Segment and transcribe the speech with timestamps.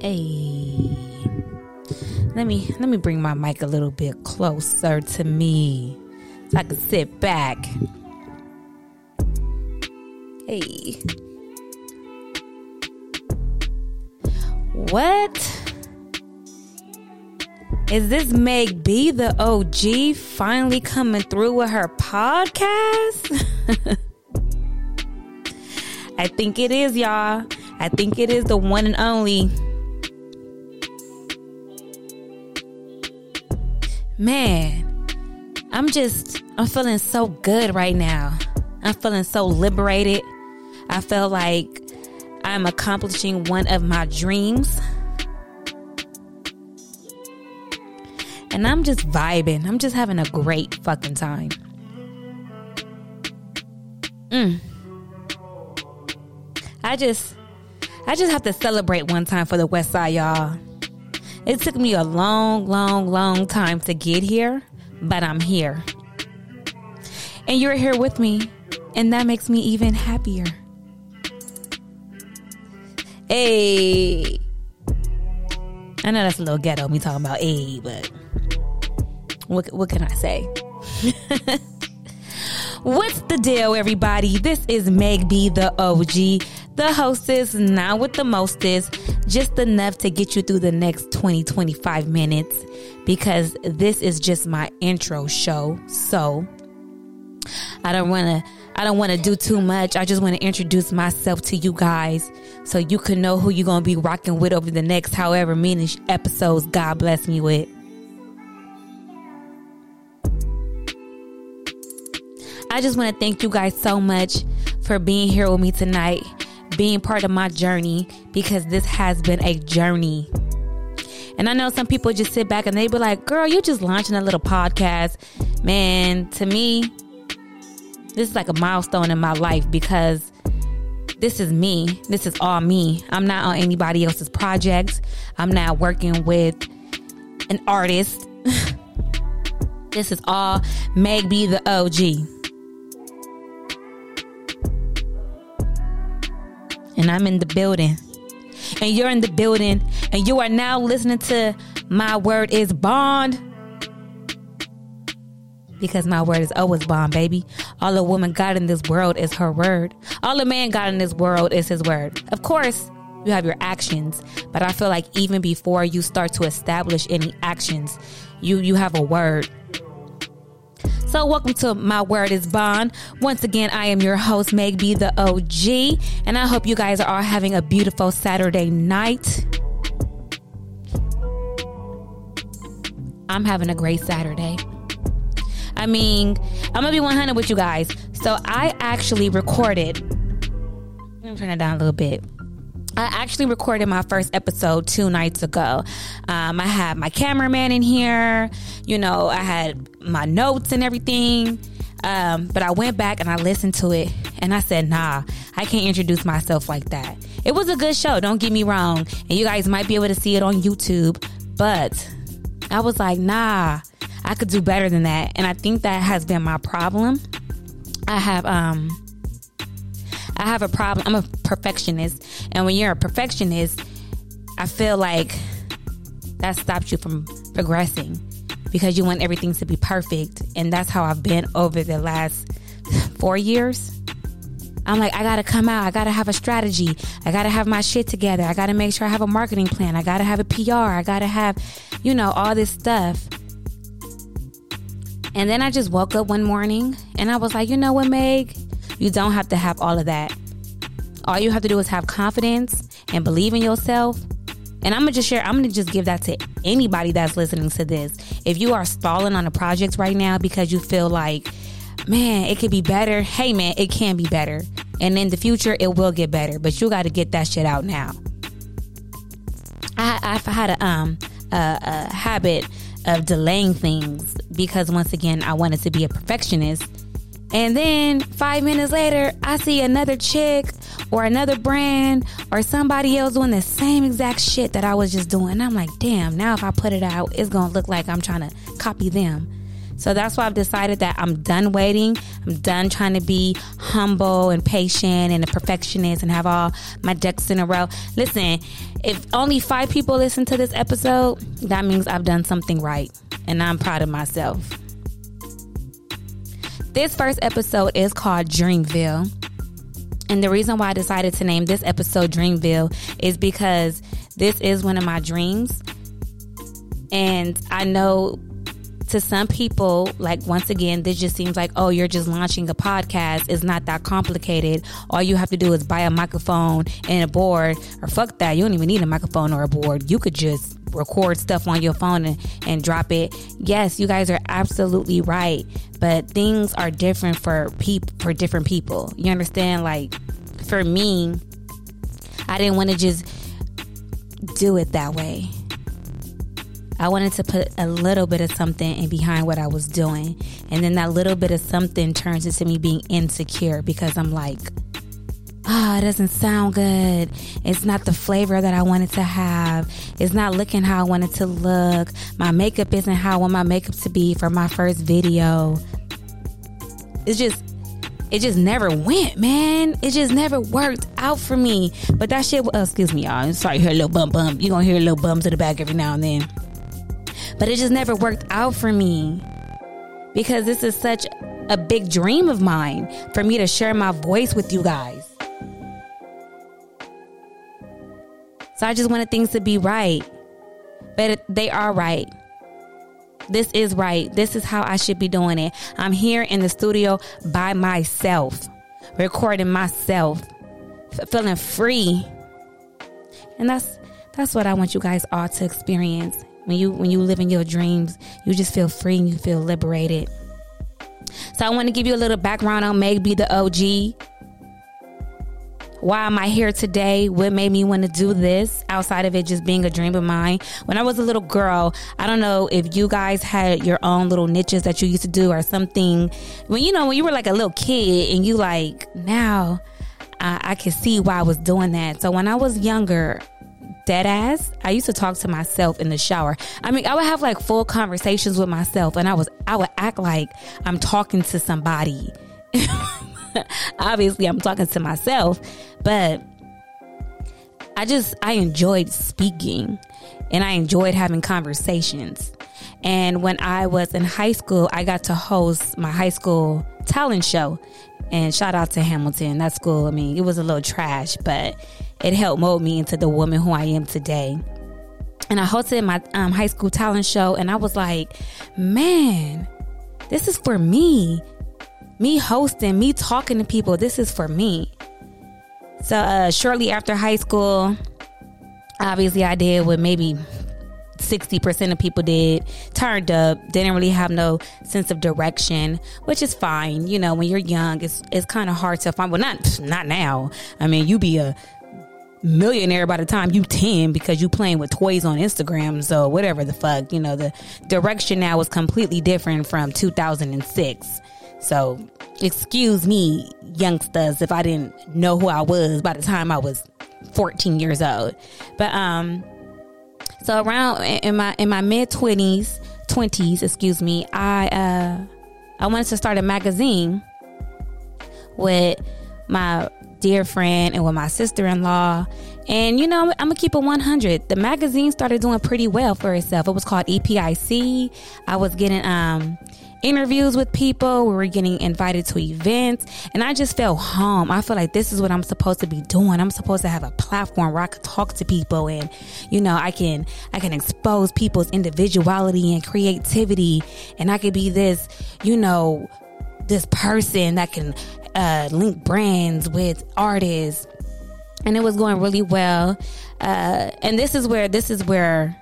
[0.00, 0.96] Hey.
[2.34, 5.96] Let me let me bring my mic a little bit closer to me
[6.48, 7.64] so I can sit back.
[10.48, 11.00] Hey.
[14.72, 15.38] What?
[17.92, 23.46] Is this Meg B, the OG, finally coming through with her podcast?
[26.18, 27.46] I think it is, y'all.
[27.82, 29.50] I think it is the one and only.
[34.16, 35.04] Man,
[35.72, 38.38] I'm just, I'm feeling so good right now.
[38.84, 40.22] I'm feeling so liberated.
[40.90, 41.66] I feel like
[42.44, 44.80] I'm accomplishing one of my dreams.
[48.52, 49.66] And I'm just vibing.
[49.66, 51.48] I'm just having a great fucking time.
[54.30, 54.60] Mm.
[56.84, 57.34] I just
[58.06, 60.58] I just have to celebrate one time for the West Side, y'all.
[61.46, 64.62] It took me a long, long, long time to get here,
[65.02, 65.82] but I'm here.
[67.46, 68.50] And you're here with me,
[68.94, 70.46] and that makes me even happier.
[73.28, 74.38] Hey.
[76.04, 78.10] I know that's a little ghetto, me talking about A, but
[79.46, 80.42] what, what can I say?
[82.82, 84.38] What's the deal, everybody?
[84.38, 86.42] This is Meg B, the OG,
[86.76, 91.44] the hostess, not with the mostest, just enough to get you through the next 20,
[91.44, 92.56] 25 minutes
[93.04, 95.78] because this is just my intro show.
[95.86, 96.46] So
[97.84, 98.50] I don't want to.
[98.74, 99.96] I don't want to do too much.
[99.96, 102.32] I just want to introduce myself to you guys
[102.64, 105.54] so you can know who you're going to be rocking with over the next however
[105.54, 107.68] many episodes God bless me with.
[112.70, 114.44] I just want to thank you guys so much
[114.82, 116.22] for being here with me tonight,
[116.76, 120.30] being part of my journey, because this has been a journey.
[121.38, 123.80] And I know some people just sit back and they be like, girl, you're just
[123.80, 125.16] launching a little podcast.
[125.64, 126.82] Man, to me,
[128.14, 130.30] this is like a milestone in my life because
[131.18, 132.00] this is me.
[132.08, 133.02] This is all me.
[133.10, 135.00] I'm not on anybody else's projects.
[135.38, 136.56] I'm not working with
[137.48, 138.28] an artist.
[139.92, 140.60] this is all
[140.94, 142.41] Meg B the OG.
[147.02, 147.98] And I'm in the building.
[148.80, 149.82] And you're in the building,
[150.12, 151.54] and you are now listening to
[151.88, 153.40] My Word is Bond.
[155.80, 157.44] Because my word is always bond, baby.
[157.80, 159.96] All a woman got in this world is her word.
[160.22, 162.22] All a man got in this world is his word.
[162.30, 162.88] Of course,
[163.24, 167.34] you have your actions, but I feel like even before you start to establish any
[167.42, 167.98] actions,
[168.40, 169.50] you you have a word.
[171.12, 172.90] So, welcome to My Word is Bond.
[173.20, 177.00] Once again, I am your host, Meg B, the OG, and I hope you guys
[177.00, 179.44] are all having a beautiful Saturday night.
[183.28, 184.56] I'm having a great Saturday.
[185.76, 186.38] I mean,
[186.68, 187.88] I'm gonna be 100 with you guys.
[188.14, 190.00] So, I actually recorded.
[191.22, 192.24] Let me turn it down a little bit.
[192.96, 195.84] I actually recorded my first episode two nights ago.
[196.28, 198.48] Um, I had my cameraman in here,
[198.86, 201.58] you know, I had my notes and everything.
[202.04, 205.22] Um, but I went back and I listened to it and I said, nah,
[205.56, 207.16] I can't introduce myself like that.
[207.44, 208.98] It was a good show, don't get me wrong.
[208.98, 211.24] And you guys might be able to see it on YouTube,
[211.56, 212.08] but
[212.70, 213.80] I was like, nah,
[214.24, 215.32] I could do better than that.
[215.36, 217.20] And I think that has been my problem.
[218.08, 218.90] I have, um,
[220.36, 221.06] I have a problem.
[221.06, 222.48] I'm a perfectionist.
[222.50, 223.80] And when you're a perfectionist,
[224.58, 225.36] I feel like
[226.38, 228.20] that stops you from progressing
[228.72, 230.42] because you want everything to be perfect.
[230.56, 232.48] And that's how I've been over the last
[233.18, 233.92] four years.
[234.84, 235.84] I'm like, I gotta come out.
[235.84, 236.96] I gotta have a strategy.
[237.24, 238.42] I gotta have my shit together.
[238.42, 239.94] I gotta make sure I have a marketing plan.
[239.94, 240.72] I gotta have a PR.
[240.72, 241.56] I gotta have,
[242.02, 243.22] you know, all this stuff.
[245.34, 248.08] And then I just woke up one morning and I was like, you know what,
[248.08, 248.56] Meg?
[248.98, 250.34] You don't have to have all of that.
[251.24, 254.18] All you have to do is have confidence and believe in yourself.
[254.82, 257.84] And I'm gonna just share, I'm gonna just give that to anybody that's listening to
[257.84, 258.16] this.
[258.44, 261.48] If you are stalling on a project right now because you feel like,
[262.08, 264.62] man, it could be better, hey man, it can be better.
[265.00, 267.84] And in the future, it will get better, but you gotta get that shit out
[267.84, 268.12] now.
[269.96, 271.18] I, I've had a, um,
[271.52, 272.66] a, a habit
[273.06, 277.01] of delaying things because once again, I wanted to be a perfectionist.
[277.52, 280.66] And then five minutes later, I see another chick
[281.10, 285.28] or another brand or somebody else doing the same exact shit that I was just
[285.28, 285.52] doing.
[285.52, 288.08] And I'm like, damn, now if I put it out, it's going to look like
[288.08, 289.48] I'm trying to copy them.
[289.98, 292.16] So that's why I've decided that I'm done waiting.
[292.44, 296.72] I'm done trying to be humble and patient and a perfectionist and have all
[297.02, 297.86] my ducks in a row.
[298.16, 298.58] Listen,
[299.04, 303.12] if only five people listen to this episode, that means I've done something right.
[303.46, 304.81] And I'm proud of myself.
[306.92, 309.32] This first episode is called Dreamville.
[310.28, 314.02] And the reason why I decided to name this episode Dreamville is because
[314.36, 315.82] this is one of my dreams.
[317.10, 318.38] And I know
[319.08, 322.74] to some people, like once again, this just seems like, oh, you're just launching a
[322.74, 323.46] podcast.
[323.48, 324.84] It's not that complicated.
[325.08, 328.58] All you have to do is buy a microphone and a board, or fuck that.
[328.58, 330.10] You don't even need a microphone or a board.
[330.10, 333.34] You could just record stuff on your phone and, and drop it.
[333.58, 335.64] Yes, you guys are absolutely right.
[336.00, 339.12] But things are different for people for different people.
[339.16, 339.84] You understand?
[339.84, 340.14] Like
[340.66, 341.34] for me,
[342.48, 343.26] I didn't want to just
[344.56, 345.48] do it that way.
[346.98, 350.40] I wanted to put a little bit of something in behind what I was doing.
[350.70, 354.60] And then that little bit of something turns into me being insecure because I'm like,
[355.72, 357.30] ah, oh, it doesn't sound good.
[357.64, 359.90] It's not the flavor that I wanted to have.
[360.20, 362.08] It's not looking how I wanted to look.
[362.38, 365.78] My makeup isn't how I want my makeup to be for my first video.
[367.24, 367.64] It's just,
[368.30, 369.98] it just never went, man.
[370.02, 371.92] It just never worked out for me.
[372.16, 373.32] But that shit, uh, excuse me, y'all.
[373.32, 374.60] I'm sorry, you hear a little bump bump.
[374.60, 376.48] You're gonna hear a little bumps in the back every now and then.
[377.58, 379.42] But it just never worked out for me
[380.34, 381.24] because this is such
[381.70, 385.31] a big dream of mine for me to share my voice with you guys.
[388.82, 390.28] So I just wanted things to be right.
[391.16, 392.28] But they are right.
[393.48, 394.34] This is right.
[394.34, 395.72] This is how I should be doing it.
[395.98, 397.20] I'm here in the studio
[397.52, 398.68] by myself,
[399.20, 400.42] recording myself,
[401.30, 402.26] feeling free.
[403.60, 404.00] And that's
[404.32, 406.44] that's what I want you guys all to experience.
[406.64, 409.60] When you when you live in your dreams, you just feel free and you feel
[409.60, 410.28] liberated.
[411.56, 414.20] So I want to give you a little background on Meg B the OG.
[416.02, 417.28] Why am I here today?
[417.28, 420.24] What made me want to do this outside of it just being a dream of
[420.24, 420.58] mine?
[420.86, 424.28] When I was a little girl, I don't know if you guys had your own
[424.28, 426.28] little niches that you used to do or something.
[426.66, 429.78] When you know, when you were like a little kid and you like, now
[430.40, 432.20] I, I can see why I was doing that.
[432.20, 433.40] So when I was younger,
[434.04, 437.22] dead ass i used to talk to myself in the shower i mean i would
[437.22, 440.50] have like full conversations with myself and i was i would act like
[440.84, 442.28] i'm talking to somebody
[443.98, 445.60] obviously i'm talking to myself
[446.02, 446.42] but
[447.96, 449.98] i just i enjoyed speaking
[450.50, 452.52] and i enjoyed having conversations
[453.04, 457.44] and when i was in high school i got to host my high school talent
[457.44, 457.78] show
[458.30, 461.76] and shout out to hamilton that school i mean it was a little trash but
[462.22, 464.58] it helped mold me into the woman who I am today.
[465.50, 468.36] And I hosted my um, high school talent show, and I was like,
[468.76, 469.66] man,
[470.28, 471.42] this is for me.
[472.22, 474.92] Me hosting, me talking to people, this is for me.
[476.04, 477.96] So, uh, shortly after high school,
[479.00, 480.36] obviously, I did what maybe
[481.18, 482.64] 60% of people did
[482.94, 487.48] turned up didn't really have no sense of direction which is fine you know when
[487.48, 491.06] you're young it's it's kind of hard to find well not not now i mean
[491.06, 491.54] you be a
[492.42, 496.02] millionaire by the time you 10 because you playing with toys on Instagram.
[496.02, 497.52] So whatever the fuck, you know, the
[497.86, 501.20] direction now is completely different from 2006.
[501.62, 501.98] So
[502.40, 506.84] excuse me, youngsters, if I didn't know who I was by the time I was
[507.32, 508.34] 14 years old.
[508.76, 509.44] But, um,
[510.42, 515.24] so around in my, in my mid twenties, twenties, excuse me, I, uh,
[515.78, 517.22] I wanted to start a magazine
[518.56, 518.98] with
[519.46, 519.88] my
[520.18, 522.26] dear friend and with my sister in law.
[522.68, 524.48] And you know, I'm, I'm, gonna keep it 100.
[524.48, 526.68] The magazine started doing pretty well for itself.
[526.68, 528.10] It was called EPIC.
[528.46, 529.58] I was getting um,
[530.02, 531.26] interviews with people.
[531.26, 534.50] We were getting invited to events, and I just felt home.
[534.50, 536.40] I feel like this is what I'm supposed to be doing.
[536.40, 539.08] I'm supposed to have a platform where I could talk to people, and
[539.50, 543.82] you know, I can I can expose people's individuality and creativity,
[544.18, 545.08] and I could be this,
[545.42, 546.08] you know,
[546.66, 547.94] this person that can
[548.34, 550.86] uh, link brands with artists,
[551.64, 552.98] and it was going really well.
[553.40, 555.56] Uh, and this is where this is where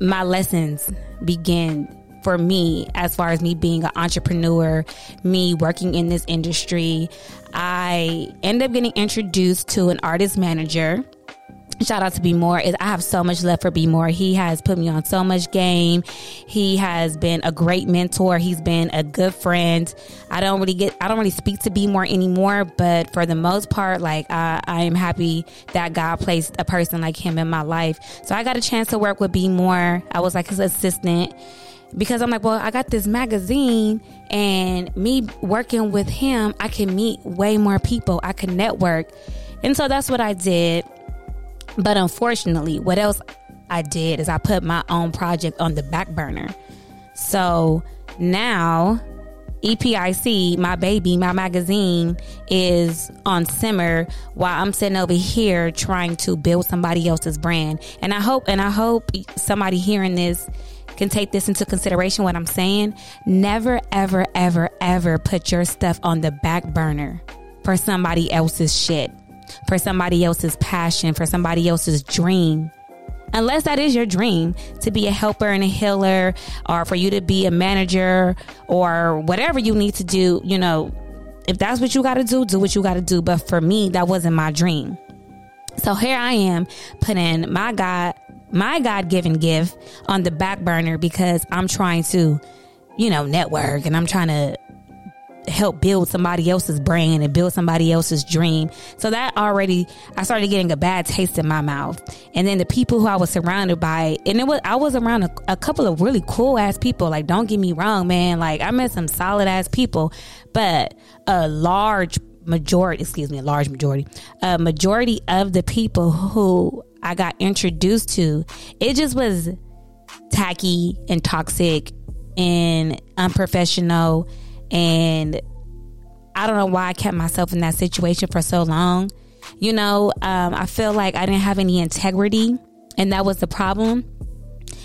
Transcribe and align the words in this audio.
my 0.00 0.22
lessons 0.22 0.90
begin 1.24 1.86
for 2.22 2.38
me 2.38 2.88
as 2.94 3.14
far 3.14 3.30
as 3.30 3.40
me 3.40 3.54
being 3.54 3.84
an 3.84 3.90
entrepreneur, 3.96 4.84
me 5.22 5.54
working 5.54 5.94
in 5.94 6.08
this 6.08 6.24
industry. 6.26 7.08
I 7.52 8.28
end 8.42 8.62
up 8.62 8.72
getting 8.72 8.92
introduced 8.92 9.68
to 9.70 9.88
an 9.88 10.00
artist 10.02 10.38
manager 10.38 11.04
shout 11.84 12.02
out 12.02 12.12
to 12.12 12.20
Be 12.20 12.32
More 12.32 12.58
I 12.58 12.74
have 12.80 13.02
so 13.02 13.24
much 13.24 13.42
love 13.42 13.60
for 13.60 13.70
Be 13.70 13.86
More. 13.86 14.08
He 14.08 14.34
has 14.34 14.60
put 14.60 14.78
me 14.78 14.88
on 14.88 15.04
so 15.04 15.24
much 15.24 15.50
game. 15.50 16.02
He 16.46 16.76
has 16.76 17.16
been 17.16 17.40
a 17.44 17.52
great 17.52 17.88
mentor. 17.88 18.38
He's 18.38 18.60
been 18.60 18.90
a 18.92 19.02
good 19.02 19.34
friend. 19.34 19.92
I 20.30 20.40
don't 20.40 20.60
really 20.60 20.74
get 20.74 20.96
I 21.00 21.08
don't 21.08 21.18
really 21.18 21.30
speak 21.30 21.60
to 21.60 21.70
Be 21.70 21.86
More 21.86 22.04
anymore, 22.04 22.64
but 22.64 23.12
for 23.12 23.26
the 23.26 23.34
most 23.34 23.70
part, 23.70 24.00
like 24.00 24.26
I, 24.30 24.60
I 24.64 24.82
am 24.82 24.94
happy 24.94 25.44
that 25.72 25.92
God 25.92 26.16
placed 26.20 26.56
a 26.58 26.64
person 26.64 27.00
like 27.00 27.16
him 27.16 27.38
in 27.38 27.48
my 27.48 27.62
life. 27.62 27.98
So 28.24 28.34
I 28.34 28.44
got 28.44 28.56
a 28.56 28.60
chance 28.60 28.88
to 28.88 28.98
work 28.98 29.20
with 29.20 29.32
Be 29.32 29.48
More. 29.48 30.02
I 30.12 30.20
was 30.20 30.34
like 30.34 30.48
his 30.48 30.60
assistant. 30.60 31.34
Because 31.96 32.22
I'm 32.22 32.30
like, 32.30 32.42
well, 32.42 32.58
I 32.58 32.70
got 32.70 32.88
this 32.88 33.06
magazine 33.06 34.00
and 34.30 34.94
me 34.96 35.26
working 35.40 35.90
with 35.90 36.08
him, 36.08 36.54
I 36.60 36.68
can 36.68 36.94
meet 36.94 37.20
way 37.24 37.58
more 37.58 37.78
people. 37.78 38.20
I 38.22 38.32
can 38.32 38.56
network. 38.56 39.08
And 39.62 39.76
so 39.76 39.88
that's 39.88 40.10
what 40.10 40.20
I 40.20 40.34
did. 40.34 40.84
But 41.76 41.96
unfortunately, 41.96 42.78
what 42.78 42.98
else 42.98 43.20
I 43.68 43.82
did 43.82 44.20
is 44.20 44.28
I 44.28 44.38
put 44.38 44.62
my 44.62 44.84
own 44.88 45.12
project 45.12 45.60
on 45.60 45.74
the 45.74 45.82
back 45.82 46.08
burner. 46.10 46.48
So 47.14 47.82
now 48.18 49.00
EPIC, 49.62 50.58
my 50.58 50.76
baby, 50.76 51.16
my 51.16 51.32
magazine 51.32 52.16
is 52.48 53.10
on 53.26 53.44
simmer 53.44 54.06
while 54.34 54.62
I'm 54.62 54.72
sitting 54.72 54.96
over 54.96 55.12
here 55.12 55.70
trying 55.70 56.16
to 56.16 56.36
build 56.36 56.66
somebody 56.66 57.08
else's 57.08 57.36
brand. 57.36 57.80
And 58.00 58.14
I 58.14 58.20
hope 58.20 58.44
and 58.48 58.60
I 58.60 58.70
hope 58.70 59.10
somebody 59.36 59.78
hearing 59.78 60.14
this 60.14 60.48
can 61.00 61.08
take 61.08 61.32
this 61.32 61.48
into 61.48 61.64
consideration 61.64 62.24
what 62.24 62.36
I'm 62.36 62.46
saying. 62.46 62.94
Never 63.24 63.80
ever 63.90 64.26
ever 64.34 64.68
ever 64.82 65.18
put 65.18 65.50
your 65.50 65.64
stuff 65.64 65.98
on 66.02 66.20
the 66.20 66.30
back 66.30 66.66
burner 66.74 67.22
for 67.64 67.76
somebody 67.76 68.30
else's 68.30 68.78
shit, 68.78 69.10
for 69.66 69.78
somebody 69.78 70.22
else's 70.24 70.56
passion, 70.56 71.14
for 71.14 71.24
somebody 71.24 71.68
else's 71.68 72.02
dream 72.02 72.70
unless 73.32 73.62
that 73.62 73.78
is 73.78 73.94
your 73.94 74.06
dream 74.06 74.54
to 74.80 74.90
be 74.90 75.06
a 75.06 75.10
helper 75.12 75.46
and 75.46 75.62
a 75.62 75.66
healer 75.66 76.34
or 76.68 76.84
for 76.84 76.96
you 76.96 77.10
to 77.10 77.20
be 77.20 77.46
a 77.46 77.50
manager 77.50 78.34
or 78.66 79.20
whatever 79.20 79.56
you 79.60 79.72
need 79.72 79.94
to 79.94 80.02
do, 80.02 80.40
you 80.42 80.58
know, 80.58 80.92
if 81.46 81.56
that's 81.56 81.80
what 81.80 81.94
you 81.94 82.02
got 82.02 82.14
to 82.14 82.24
do, 82.24 82.44
do 82.44 82.58
what 82.58 82.74
you 82.74 82.82
got 82.82 82.94
to 82.94 83.00
do. 83.00 83.22
But 83.22 83.38
for 83.48 83.60
me, 83.60 83.88
that 83.90 84.08
wasn't 84.08 84.34
my 84.34 84.50
dream. 84.50 84.98
So 85.76 85.94
here 85.94 86.18
I 86.18 86.32
am 86.32 86.66
putting 87.00 87.52
my 87.52 87.72
God, 87.72 88.14
my 88.52 88.80
God 88.80 89.08
given 89.08 89.34
gift 89.34 89.76
on 90.06 90.22
the 90.22 90.30
back 90.30 90.60
burner 90.60 90.98
because 90.98 91.44
I'm 91.50 91.68
trying 91.68 92.04
to, 92.04 92.40
you 92.98 93.10
know, 93.10 93.24
network 93.26 93.86
and 93.86 93.96
I'm 93.96 94.06
trying 94.06 94.28
to 94.28 94.56
help 95.48 95.80
build 95.80 96.08
somebody 96.08 96.48
else's 96.50 96.80
brain 96.80 97.22
and 97.22 97.32
build 97.32 97.52
somebody 97.52 97.92
else's 97.92 98.24
dream. 98.24 98.70
So 98.98 99.10
that 99.10 99.36
already, 99.36 99.86
I 100.16 100.22
started 100.22 100.48
getting 100.48 100.70
a 100.70 100.76
bad 100.76 101.06
taste 101.06 101.38
in 101.38 101.48
my 101.48 101.60
mouth. 101.60 102.00
And 102.34 102.46
then 102.46 102.58
the 102.58 102.66
people 102.66 103.00
who 103.00 103.06
I 103.06 103.16
was 103.16 103.30
surrounded 103.30 103.80
by, 103.80 104.18
and 104.26 104.38
it 104.38 104.46
was, 104.46 104.60
I 104.64 104.76
was 104.76 104.94
around 104.94 105.24
a, 105.24 105.30
a 105.48 105.56
couple 105.56 105.86
of 105.86 106.00
really 106.00 106.22
cool 106.26 106.58
ass 106.58 106.78
people. 106.78 107.10
Like, 107.10 107.26
don't 107.26 107.46
get 107.46 107.58
me 107.58 107.72
wrong, 107.72 108.06
man. 108.06 108.38
Like, 108.38 108.60
I 108.60 108.70
met 108.70 108.92
some 108.92 109.08
solid 109.08 109.48
ass 109.48 109.68
people, 109.68 110.12
but 110.52 110.94
a 111.26 111.48
large 111.48 112.18
majority, 112.44 113.02
excuse 113.02 113.30
me, 113.30 113.38
a 113.38 113.42
large 113.42 113.68
majority, 113.68 114.06
a 114.42 114.58
majority 114.58 115.20
of 115.28 115.52
the 115.52 115.62
people 115.62 116.10
who 116.10 116.84
I 117.02 117.14
got 117.14 117.34
introduced 117.38 118.10
to, 118.10 118.44
it 118.80 118.94
just 118.94 119.14
was 119.14 119.48
tacky 120.30 120.96
and 121.08 121.22
toxic 121.22 121.92
and 122.36 123.00
unprofessional 123.16 124.28
and 124.70 125.40
I 126.34 126.46
don't 126.46 126.56
know 126.56 126.66
why 126.66 126.88
I 126.88 126.92
kept 126.92 127.16
myself 127.16 127.52
in 127.52 127.58
that 127.60 127.74
situation 127.74 128.28
for 128.28 128.40
so 128.40 128.62
long. 128.62 129.10
You 129.58 129.72
know, 129.72 130.12
um, 130.22 130.54
I 130.54 130.66
feel 130.66 130.92
like 130.92 131.14
I 131.14 131.26
didn't 131.26 131.40
have 131.42 131.58
any 131.58 131.80
integrity, 131.80 132.56
and 132.96 133.12
that 133.12 133.24
was 133.24 133.38
the 133.38 133.46
problem. 133.46 134.04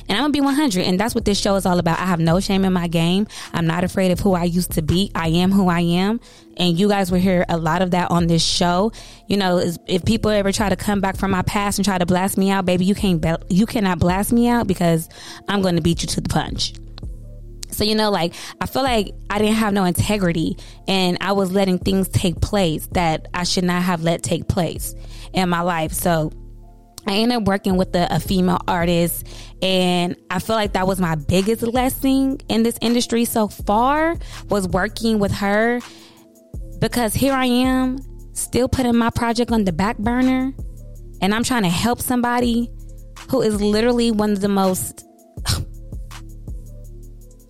And 0.08 0.18
I'm 0.18 0.24
gonna 0.24 0.34
be 0.34 0.42
100, 0.42 0.86
and 0.86 1.00
that's 1.00 1.16
what 1.16 1.26
this 1.26 1.40
show 1.40 1.56
is 1.56 1.66
all 1.66 1.80
about. 1.80 2.00
I 2.00 2.06
have 2.06 2.20
no 2.20 2.40
shame 2.40 2.66
in 2.66 2.74
my 2.74 2.88
game. 2.88 3.28
I'm 3.54 3.66
not 3.66 3.84
afraid 3.84 4.12
of 4.12 4.20
who 4.20 4.34
I 4.34 4.44
used 4.44 4.72
to 4.74 4.82
be. 4.82 5.12
I 5.16 5.30
am 5.30 5.52
who 5.52 5.68
I 5.68 5.82
am, 5.82 6.20
and 6.58 6.78
you 6.78 6.88
guys 6.88 7.12
will 7.12 7.20
hear 7.20 7.46
a 7.50 7.58
lot 7.58 7.82
of 7.82 7.92
that 7.92 8.12
on 8.12 8.28
this 8.28 8.46
show. 8.46 8.92
You 9.28 9.38
know, 9.38 9.62
if 9.88 10.06
people 10.06 10.32
ever 10.32 10.52
try 10.52 10.70
to 10.70 10.76
come 10.76 11.02
back 11.02 11.18
from 11.18 11.32
my 11.32 11.42
past 11.42 11.78
and 11.80 11.86
try 11.86 11.98
to 11.98 12.06
blast 12.06 12.38
me 12.38 12.52
out, 12.52 12.66
baby, 12.66 12.86
you 12.86 12.96
can't, 12.96 13.24
you 13.50 13.66
cannot 13.66 14.00
blast 14.00 14.32
me 14.32 14.48
out 14.48 14.68
because 14.68 15.10
I'm 15.48 15.62
going 15.62 15.76
to 15.76 15.82
beat 15.82 16.02
you 16.02 16.08
to 16.10 16.22
the 16.22 16.30
punch. 16.30 16.74
So, 17.72 17.84
you 17.84 17.96
know, 17.96 18.10
like, 18.10 18.34
I 18.62 18.68
feel 18.68 18.84
like 18.84 19.14
I 19.30 19.38
didn't 19.38 19.56
have 19.56 19.74
no 19.74 19.84
integrity 19.84 20.58
and 20.88 21.18
I 21.20 21.34
was 21.34 21.52
letting 21.52 21.78
things 21.78 22.08
take 22.08 22.40
place 22.40 22.88
that 22.94 23.28
I 23.34 23.44
should 23.44 23.66
not 23.66 23.82
have 23.82 24.02
let 24.02 24.24
take 24.24 24.48
place 24.48 24.96
in 25.34 25.50
my 25.50 25.60
life. 25.60 25.92
So, 25.92 26.32
I 27.08 27.18
ended 27.18 27.38
up 27.38 27.44
working 27.44 27.78
with 27.78 27.96
a, 27.96 28.08
a, 28.16 28.20
female 28.20 28.60
artist, 28.68 29.28
and 29.62 30.16
I 30.30 30.40
feel 30.40 30.56
like 30.56 30.74
that 30.74 30.88
was 30.88 31.00
my 31.00 31.16
biggest 31.16 31.62
lesson 31.64 32.40
in 32.50 32.64
this 32.64 32.78
industry 32.82 33.26
so 33.26 33.48
far 33.48 34.18
was 34.50 34.68
working 34.68 35.20
with 35.20 35.32
her 35.34 35.80
because 36.80 37.14
here 37.14 37.34
I 37.34 37.46
am 37.46 38.00
still 38.34 38.68
putting 38.68 38.96
my 38.96 39.10
project 39.10 39.52
on 39.52 39.66
the 39.66 39.72
back 39.72 39.98
burner, 39.98 40.54
and 41.22 41.34
I'm 41.34 41.44
trying 41.44 41.64
to 41.64 41.70
help 41.70 42.02
somebody 42.02 42.72
who 43.30 43.42
is 43.42 43.62
literally 43.62 44.12
one 44.12 44.32
of 44.32 44.42
the 44.42 44.50
most 44.50 45.06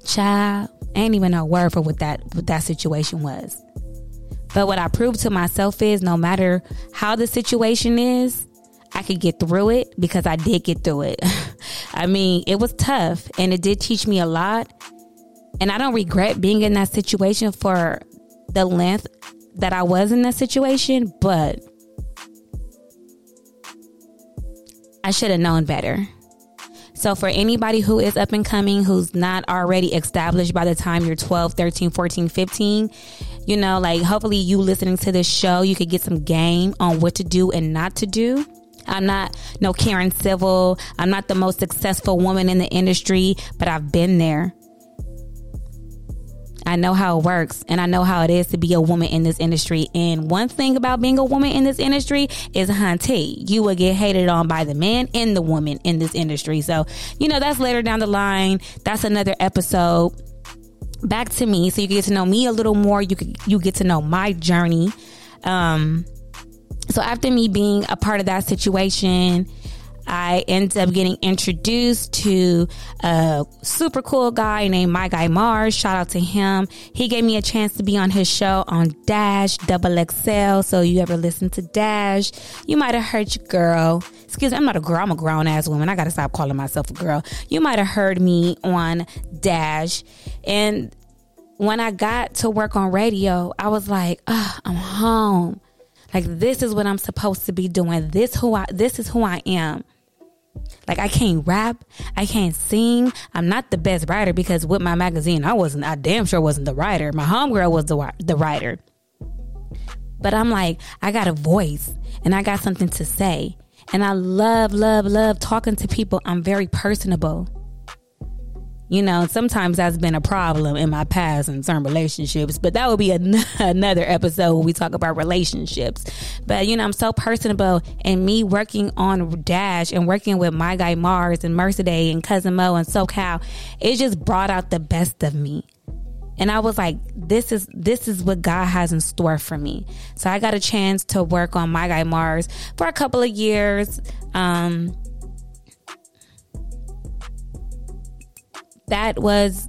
child, 0.05 0.69
I 0.95 0.99
ain't 0.99 1.15
even 1.15 1.31
know 1.31 1.41
a 1.41 1.45
word 1.45 1.73
for 1.73 1.81
what 1.81 1.99
that 1.99 2.21
what 2.33 2.47
that 2.47 2.63
situation 2.63 3.21
was. 3.21 3.61
But 4.53 4.67
what 4.67 4.79
I 4.79 4.87
proved 4.87 5.19
to 5.21 5.29
myself 5.29 5.81
is 5.81 6.01
no 6.01 6.15
matter 6.15 6.63
how 6.93 7.17
the 7.17 7.27
situation 7.27 7.99
is, 7.99 8.47
I 8.95 9.03
could 9.03 9.19
get 9.19 9.39
through 9.39 9.69
it 9.71 9.93
because 9.99 10.25
I 10.25 10.37
did 10.37 10.63
get 10.63 10.83
through 10.83 11.01
it. 11.01 11.19
I 11.93 12.07
mean, 12.07 12.43
it 12.47 12.59
was 12.59 12.73
tough 12.73 13.29
and 13.37 13.53
it 13.53 13.61
did 13.61 13.81
teach 13.81 14.07
me 14.07 14.19
a 14.19 14.25
lot. 14.25 14.71
And 15.61 15.71
I 15.71 15.77
don't 15.77 15.93
regret 15.93 16.41
being 16.41 16.61
in 16.61 16.73
that 16.73 16.89
situation 16.89 17.51
for 17.51 17.99
the 18.49 18.65
length 18.65 19.07
that 19.57 19.73
I 19.73 19.83
was 19.83 20.11
in 20.11 20.21
that 20.23 20.35
situation, 20.35 21.13
but 21.21 21.59
I 25.03 25.11
should 25.11 25.31
have 25.31 25.39
known 25.39 25.65
better. 25.65 26.07
So 26.93 27.13
for 27.13 27.27
anybody 27.27 27.81
who 27.81 27.99
is 27.99 28.17
up 28.17 28.31
and 28.31 28.45
coming, 28.45 28.83
who's 28.83 29.13
not 29.13 29.47
already 29.49 29.93
established 29.93 30.53
by 30.53 30.65
the 30.65 30.73
time 30.73 31.05
you're 31.05 31.15
12, 31.15 31.53
13, 31.53 31.89
14, 31.89 32.29
15, 32.29 32.89
you 33.45 33.57
know, 33.57 33.79
like 33.79 34.01
hopefully 34.01 34.37
you 34.37 34.57
listening 34.57 34.97
to 34.97 35.11
this 35.11 35.27
show, 35.27 35.61
you 35.61 35.75
could 35.75 35.89
get 35.89 36.01
some 36.01 36.23
game 36.23 36.73
on 36.79 37.01
what 37.01 37.15
to 37.15 37.23
do 37.23 37.51
and 37.51 37.73
not 37.73 37.97
to 37.97 38.05
do. 38.05 38.45
I'm 38.87 39.05
not 39.05 39.35
no 39.61 39.73
Karen 39.73 40.11
Civil. 40.11 40.79
I'm 40.97 41.09
not 41.09 41.27
the 41.27 41.35
most 41.35 41.59
successful 41.59 42.17
woman 42.17 42.49
in 42.49 42.57
the 42.57 42.67
industry, 42.67 43.35
but 43.57 43.67
I've 43.67 43.91
been 43.91 44.17
there. 44.17 44.53
I 46.65 46.75
know 46.77 46.93
how 46.93 47.19
it 47.19 47.25
works 47.25 47.63
and 47.67 47.79
I 47.79 47.85
know 47.85 48.03
how 48.03 48.23
it 48.23 48.29
is 48.29 48.47
to 48.47 48.57
be 48.57 48.73
a 48.73 48.81
woman 48.81 49.07
in 49.09 49.23
this 49.23 49.39
industry. 49.39 49.87
And 49.93 50.29
one 50.31 50.49
thing 50.49 50.75
about 50.75 50.99
being 50.99 51.19
a 51.19 51.23
woman 51.23 51.51
in 51.51 51.63
this 51.63 51.79
industry 51.79 52.27
is, 52.53 52.69
hunty, 52.69 53.49
you 53.49 53.61
will 53.61 53.75
get 53.75 53.93
hated 53.93 54.29
on 54.29 54.47
by 54.47 54.63
the 54.63 54.73
man 54.73 55.07
and 55.13 55.35
the 55.35 55.41
woman 55.41 55.79
in 55.83 55.99
this 55.99 56.15
industry. 56.15 56.61
So, 56.61 56.85
you 57.19 57.27
know, 57.27 57.39
that's 57.39 57.59
later 57.59 57.81
down 57.81 57.99
the 57.99 58.07
line. 58.07 58.61
That's 58.83 59.03
another 59.03 59.35
episode. 59.39 60.13
Back 61.03 61.29
to 61.29 61.45
me, 61.45 61.69
so 61.69 61.81
you 61.81 61.87
get 61.87 62.05
to 62.05 62.13
know 62.13 62.25
me 62.25 62.47
a 62.47 62.51
little 62.51 62.73
more. 62.73 63.01
You 63.01 63.15
could, 63.15 63.37
you 63.45 63.59
get 63.59 63.75
to 63.75 63.83
know 63.83 64.01
my 64.01 64.33
journey. 64.33 64.91
Um, 65.43 66.05
so 66.89 67.01
after 67.01 67.31
me 67.31 67.47
being 67.47 67.85
a 67.89 67.95
part 67.95 68.19
of 68.19 68.25
that 68.27 68.45
situation, 68.45 69.47
I 70.07 70.43
ended 70.47 70.77
up 70.77 70.93
getting 70.93 71.17
introduced 71.21 72.13
to 72.23 72.67
a 73.01 73.45
super 73.63 74.01
cool 74.01 74.31
guy 74.31 74.67
named 74.67 74.91
My 74.91 75.07
Guy 75.07 75.27
Mars. 75.27 75.73
Shout 75.75 75.95
out 75.95 76.09
to 76.09 76.19
him. 76.19 76.67
He 76.93 77.07
gave 77.07 77.23
me 77.23 77.37
a 77.37 77.41
chance 77.41 77.73
to 77.77 77.83
be 77.83 77.97
on 77.97 78.11
his 78.11 78.27
show 78.27 78.63
on 78.67 78.95
Dash 79.05 79.57
Double 79.57 80.03
XL. 80.05 80.61
So 80.61 80.81
you 80.81 81.01
ever 81.01 81.17
listen 81.17 81.49
to 81.51 81.61
Dash, 81.61 82.31
you 82.67 82.77
might 82.77 82.93
have 82.93 83.05
heard 83.05 83.35
your 83.35 83.45
girl. 83.47 84.03
Excuse 84.23 84.51
me, 84.51 84.57
I'm 84.57 84.65
not 84.65 84.75
a 84.75 84.81
girl. 84.81 84.97
I'm 84.97 85.11
a 85.11 85.15
grown 85.15 85.47
ass 85.47 85.67
woman. 85.67 85.89
I 85.89 85.95
got 85.95 86.05
to 86.05 86.11
stop 86.11 86.33
calling 86.33 86.55
myself 86.55 86.89
a 86.91 86.93
girl. 86.93 87.23
You 87.49 87.61
might 87.61 87.79
have 87.79 87.87
heard 87.87 88.21
me 88.21 88.57
on 88.63 89.07
Dash. 89.39 90.03
And 90.43 90.95
when 91.57 91.79
I 91.79 91.91
got 91.91 92.35
to 92.35 92.49
work 92.49 92.75
on 92.75 92.91
radio, 92.91 93.53
I 93.57 93.69
was 93.69 93.89
like, 93.89 94.21
oh, 94.27 94.57
I'm 94.65 94.75
home. 94.75 95.61
Like 96.15 96.39
this 96.39 96.63
is 96.63 96.73
what 96.73 96.87
I'm 96.87 96.97
supposed 96.97 97.45
to 97.47 97.51
be 97.51 97.67
doing. 97.67 98.07
This 98.07 98.35
who 98.35 98.53
I 98.53 98.65
this 98.69 98.99
is 98.99 99.09
who 99.09 99.23
I 99.23 99.41
am. 99.45 99.83
Like 100.87 100.97
I 100.97 101.09
can't 101.09 101.45
rap, 101.45 101.83
I 102.15 102.25
can't 102.25 102.55
sing. 102.55 103.11
I'm 103.33 103.49
not 103.49 103.69
the 103.69 103.77
best 103.77 104.09
writer 104.09 104.31
because 104.31 104.65
with 104.65 104.81
my 104.81 104.95
magazine, 104.95 105.43
I 105.43 105.51
wasn't. 105.51 105.83
I 105.83 105.95
damn 105.95 106.23
sure 106.23 106.39
wasn't 106.39 106.67
the 106.67 106.73
writer. 106.73 107.11
My 107.11 107.25
homegirl 107.25 107.69
was 107.69 107.83
the 107.83 108.13
the 108.19 108.37
writer. 108.37 108.79
But 110.21 110.33
I'm 110.33 110.49
like, 110.49 110.79
I 111.01 111.11
got 111.11 111.27
a 111.27 111.33
voice 111.33 111.93
and 112.23 112.33
I 112.33 112.43
got 112.43 112.61
something 112.61 112.87
to 112.87 113.03
say. 113.03 113.57
And 113.91 114.01
I 114.01 114.13
love, 114.13 114.71
love, 114.71 115.05
love 115.05 115.37
talking 115.39 115.75
to 115.75 115.87
people. 115.89 116.21
I'm 116.23 116.41
very 116.41 116.67
personable. 116.67 117.49
You 118.87 119.01
know, 119.01 119.25
sometimes 119.25 119.77
that's 119.77 119.97
been 119.97 120.13
a 120.13 120.21
problem 120.21 120.75
in 120.75 120.91
my 120.91 121.05
past 121.05 121.49
in 121.49 121.63
certain 121.63 121.83
relationships, 121.83 122.59
but 122.59 122.73
that 122.73 122.87
would 122.87 122.99
be 122.99 123.11
an- 123.11 123.35
another 123.59 124.03
episode 124.05 124.55
when 124.55 124.65
we 124.65 124.73
talk 124.73 124.93
about 124.93 125.17
relationships. 125.17 126.05
But, 126.45 126.67
you 126.67 126.77
know, 126.77 126.83
I'm 126.83 126.93
so 126.93 127.11
personable 127.11 127.81
and 128.01 128.25
me 128.25 128.43
working 128.43 128.91
on 128.95 129.41
Dash 129.41 129.91
and 129.91 130.07
working 130.07 130.37
with 130.37 130.53
my 130.53 130.75
guy 130.75 130.93
Mars 130.95 131.43
and 131.43 131.55
Mercedes 131.55 132.13
and 132.13 132.23
Cousin 132.23 132.55
Mo 132.55 132.75
and 132.75 132.85
SoCal, 132.85 133.41
it 133.79 133.97
just 133.97 134.23
brought 134.23 134.51
out 134.51 134.69
the 134.69 134.79
best 134.79 135.23
of 135.23 135.33
me. 135.33 135.65
And 136.37 136.51
I 136.51 136.59
was 136.59 136.77
like, 136.77 136.97
this 137.15 137.51
is 137.51 137.67
this 137.71 138.07
is 138.07 138.21
what 138.21 138.41
God 138.41 138.65
has 138.65 138.91
in 138.91 138.99
store 138.99 139.37
for 139.37 139.57
me. 139.57 139.85
So 140.15 140.29
I 140.29 140.39
got 140.39 140.53
a 140.53 140.59
chance 140.59 141.05
to 141.05 141.23
work 141.23 141.55
on 141.55 141.69
my 141.69 141.87
guy 141.87 142.03
Mars 142.03 142.49
for 142.77 142.87
a 142.87 142.93
couple 142.93 143.21
of 143.21 143.29
years. 143.29 144.01
Um, 144.33 144.95
that 148.87 149.19
was 149.19 149.67